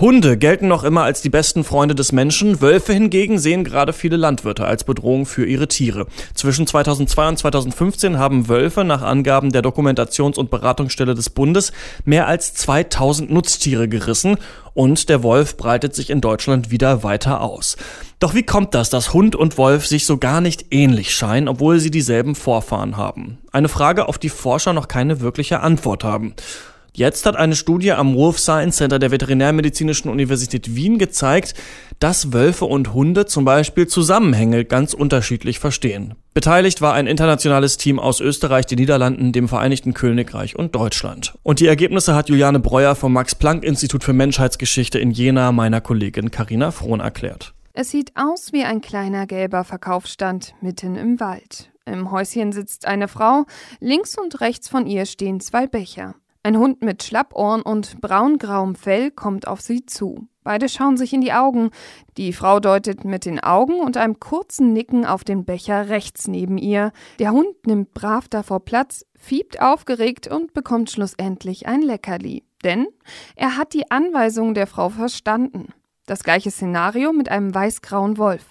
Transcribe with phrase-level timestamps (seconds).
[0.00, 4.16] Hunde gelten noch immer als die besten Freunde des Menschen, Wölfe hingegen sehen gerade viele
[4.16, 6.06] Landwirte als Bedrohung für ihre Tiere.
[6.34, 11.72] Zwischen 2002 und 2015 haben Wölfe nach Angaben der Dokumentations- und Beratungsstelle des Bundes
[12.04, 14.36] mehr als 2000 Nutztiere gerissen
[14.72, 17.76] und der Wolf breitet sich in Deutschland wieder weiter aus.
[18.20, 21.80] Doch wie kommt das, dass Hund und Wolf sich so gar nicht ähnlich scheinen, obwohl
[21.80, 23.38] sie dieselben Vorfahren haben?
[23.50, 26.34] Eine Frage, auf die Forscher noch keine wirkliche Antwort haben.
[26.98, 31.54] Jetzt hat eine Studie am Wolf Science Center der Veterinärmedizinischen Universität Wien gezeigt,
[32.00, 36.16] dass Wölfe und Hunde zum Beispiel Zusammenhänge ganz unterschiedlich verstehen.
[36.34, 41.38] Beteiligt war ein internationales Team aus Österreich, den Niederlanden, dem Vereinigten Königreich und Deutschland.
[41.44, 46.72] Und die Ergebnisse hat Juliane Breuer vom Max-Planck-Institut für Menschheitsgeschichte in Jena meiner Kollegin Karina
[46.72, 47.54] Frohn erklärt.
[47.74, 51.70] Es sieht aus wie ein kleiner gelber Verkaufsstand mitten im Wald.
[51.86, 53.44] Im Häuschen sitzt eine Frau,
[53.78, 56.16] links und rechts von ihr stehen zwei Becher.
[56.42, 60.28] Ein Hund mit Schlappohren und braungrauem Fell kommt auf sie zu.
[60.44, 61.70] Beide schauen sich in die Augen.
[62.16, 66.56] Die Frau deutet mit den Augen und einem kurzen Nicken auf den Becher rechts neben
[66.56, 66.92] ihr.
[67.18, 72.44] Der Hund nimmt brav davor Platz, fiebt aufgeregt und bekommt schlussendlich ein Leckerli.
[72.64, 72.86] Denn
[73.36, 75.74] er hat die Anweisung der Frau verstanden.
[76.08, 78.42] Das gleiche Szenario mit einem weißgrauen Wolf.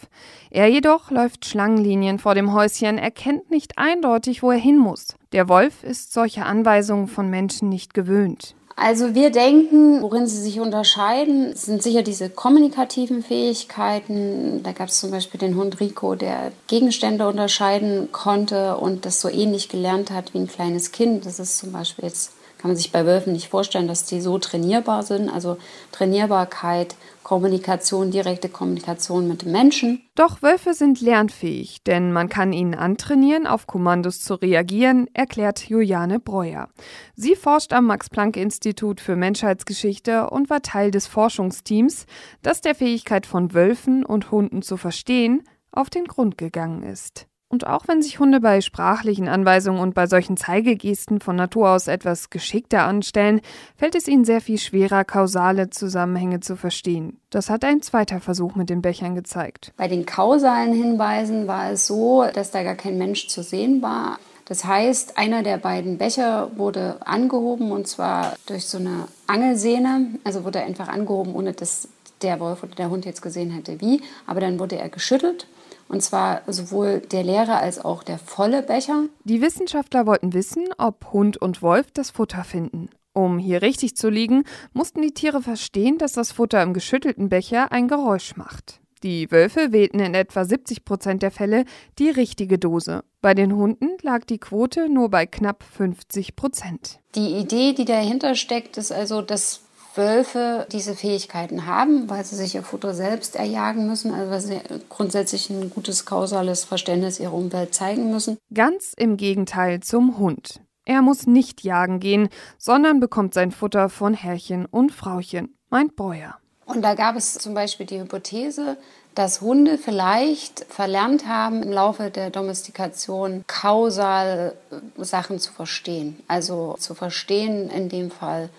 [0.52, 5.16] Er jedoch läuft Schlangenlinien vor dem Häuschen, erkennt nicht eindeutig, wo er hin muss.
[5.32, 8.54] Der Wolf ist solche Anweisungen von Menschen nicht gewöhnt.
[8.76, 14.62] Also wir denken, worin sie sich unterscheiden, sind sicher diese kommunikativen Fähigkeiten.
[14.62, 19.30] Da gab es zum Beispiel den Hund Rico, der Gegenstände unterscheiden konnte und das so
[19.30, 21.26] ähnlich gelernt hat wie ein kleines Kind.
[21.26, 22.34] Das ist zum Beispiel jetzt
[22.68, 25.30] kann man sich bei Wölfen nicht vorstellen, dass die so trainierbar sind.
[25.30, 25.56] Also
[25.94, 30.02] Trainierbarkeit, Kommunikation, direkte Kommunikation mit Menschen.
[30.16, 36.20] Doch Wölfe sind lernfähig, denn man kann ihnen antrainieren, auf Kommandos zu reagieren, erklärt Juliane
[36.20, 36.68] Breuer.
[37.16, 42.06] Sie forscht am Max-Planck-Institut für Menschheitsgeschichte und war Teil des Forschungsteams,
[42.42, 47.27] das der Fähigkeit von Wölfen und Hunden zu verstehen auf den Grund gegangen ist.
[47.50, 51.88] Und auch wenn sich Hunde bei sprachlichen Anweisungen und bei solchen Zeigegesten von Natur aus
[51.88, 53.40] etwas geschickter anstellen,
[53.78, 57.22] fällt es ihnen sehr viel schwerer, kausale Zusammenhänge zu verstehen.
[57.30, 59.72] Das hat ein zweiter Versuch mit den Bechern gezeigt.
[59.78, 64.20] Bei den kausalen Hinweisen war es so, dass da gar kein Mensch zu sehen war.
[64.44, 70.08] Das heißt, einer der beiden Becher wurde angehoben und zwar durch so eine Angelsehne.
[70.26, 71.88] Also wurde er einfach angehoben, ohne dass
[72.22, 74.02] der Wolf oder der Hund jetzt gesehen hätte, wie.
[74.26, 75.48] Aber dann wurde er geschüttelt
[75.90, 79.04] und zwar sowohl der leere als auch der volle Becher.
[79.24, 82.90] Die Wissenschaftler wollten wissen, ob Hund und Wolf das Futter finden.
[83.14, 84.44] Um hier richtig zu liegen,
[84.74, 88.80] mussten die Tiere verstehen, dass das Futter im geschüttelten Becher ein Geräusch macht.
[89.04, 91.66] Die Wölfe wählten in etwa 70 Prozent der Fälle
[92.00, 93.04] die richtige Dose.
[93.22, 97.00] Bei den Hunden lag die Quote nur bei knapp 50 Prozent.
[97.16, 99.62] Die Idee, die dahinter steckt, ist also, dass
[99.98, 104.62] Wölfe diese Fähigkeiten haben, weil sie sich ihr Futter selbst erjagen müssen, also weil sie
[104.90, 108.38] grundsätzlich ein gutes kausales Verständnis ihrer Umwelt zeigen müssen.
[108.54, 110.62] Ganz im Gegenteil zum Hund.
[110.86, 116.38] Er muss nicht jagen gehen, sondern bekommt sein Futter von Herrchen und Frauchen, meint Breuer.
[116.66, 118.78] Und da gab es zum Beispiel die Hypothese,
[119.16, 124.54] dass Hunde vielleicht verlernt haben, im Laufe der Domestikation kausal
[124.98, 126.22] Sachen zu verstehen.
[126.28, 128.50] Also zu verstehen in dem Fall,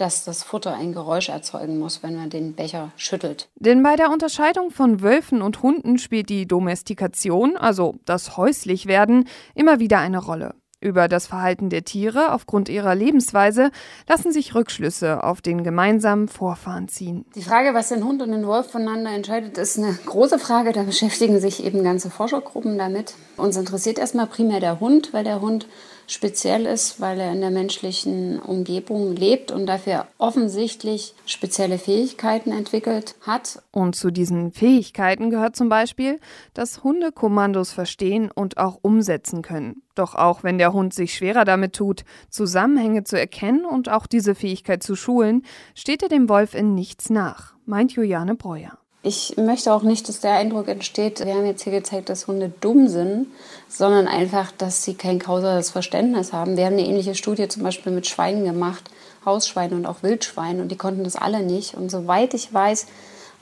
[0.00, 3.48] dass das Futter ein Geräusch erzeugen muss, wenn man den Becher schüttelt.
[3.56, 9.80] Denn bei der Unterscheidung von Wölfen und Hunden spielt die Domestikation, also das Häuslichwerden, immer
[9.80, 10.54] wieder eine Rolle.
[10.80, 13.72] Über das Verhalten der Tiere aufgrund ihrer Lebensweise
[14.08, 17.24] lassen sich Rückschlüsse auf den gemeinsamen Vorfahren ziehen.
[17.34, 20.72] Die Frage, was den Hund und den Wolf voneinander entscheidet, ist eine große Frage.
[20.72, 23.14] Da beschäftigen sich eben ganze Forschergruppen damit.
[23.36, 25.66] Uns interessiert erstmal primär der Hund, weil der Hund
[26.08, 33.14] speziell ist, weil er in der menschlichen Umgebung lebt und dafür offensichtlich spezielle Fähigkeiten entwickelt
[33.20, 33.62] hat.
[33.70, 36.18] Und zu diesen Fähigkeiten gehört zum Beispiel,
[36.54, 39.82] dass Hunde Kommandos verstehen und auch umsetzen können.
[39.94, 44.34] Doch auch wenn der Hund sich schwerer damit tut, Zusammenhänge zu erkennen und auch diese
[44.34, 45.44] Fähigkeit zu schulen,
[45.74, 48.77] steht er dem Wolf in nichts nach, meint Juliane Breuer.
[49.02, 52.52] Ich möchte auch nicht, dass der Eindruck entsteht, wir haben jetzt hier gezeigt, dass Hunde
[52.60, 53.28] dumm sind,
[53.68, 56.56] sondern einfach, dass sie kein kausales Verständnis haben.
[56.56, 58.90] Wir haben eine ähnliche Studie zum Beispiel mit Schweinen gemacht,
[59.24, 61.74] Hausschweinen und auch Wildschweinen, und die konnten das alle nicht.
[61.74, 62.86] Und soweit ich weiß,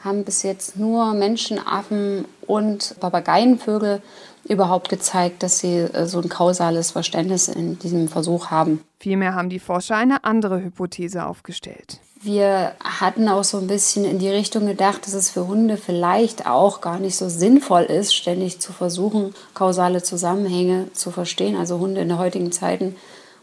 [0.05, 4.03] haben bis jetzt nur Menschen, Affen und Papageienvögel
[4.44, 8.82] überhaupt gezeigt, dass sie äh, so ein kausales Verständnis in diesem Versuch haben.
[9.00, 12.00] Vielmehr haben die Forscher eine andere Hypothese aufgestellt.
[12.26, 16.44] Wir hatten auch so ein bisschen in die Richtung gedacht, dass es für Hunde vielleicht
[16.49, 21.55] auch gar nicht so sinnvoll ist, ständig zu versuchen, kausale Zusammenhänge zu verstehen.
[21.55, 22.96] Also Hunde in der heutigen Zeiten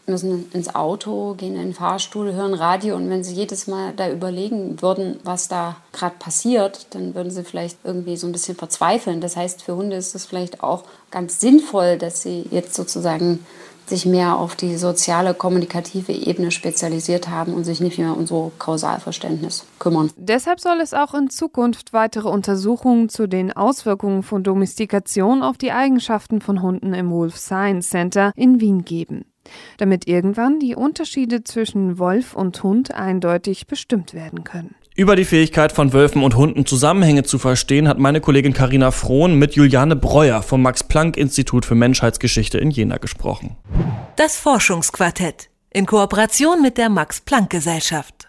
[0.06, 4.10] müssen ins Auto, gehen in den Fahrstuhl, hören Radio und wenn sie jedes Mal da
[4.10, 9.22] überlegen würden, was da gerade passiert, dann würden sie vielleicht irgendwie so ein bisschen verzweifeln.
[9.22, 13.46] Das heißt, für Hunde ist es vielleicht auch ganz sinnvoll, dass sie jetzt sozusagen
[13.88, 18.52] sich mehr auf die soziale, kommunikative Ebene spezialisiert haben und sich nicht mehr um so
[18.58, 20.10] Kausalverständnis kümmern.
[20.16, 25.72] Deshalb soll es auch in Zukunft weitere Untersuchungen zu den Auswirkungen von Domestikation auf die
[25.72, 29.26] Eigenschaften von Hunden im Wolf Science Center in Wien geben
[29.76, 34.74] damit irgendwann die Unterschiede zwischen Wolf und Hund eindeutig bestimmt werden können.
[34.96, 39.36] Über die Fähigkeit von Wölfen und Hunden Zusammenhänge zu verstehen, hat meine Kollegin Karina Frohn
[39.36, 43.56] mit Juliane Breuer vom Max-Planck-Institut für Menschheitsgeschichte in Jena gesprochen.
[44.14, 48.23] Das Forschungsquartett in Kooperation mit der Max-Planck-Gesellschaft.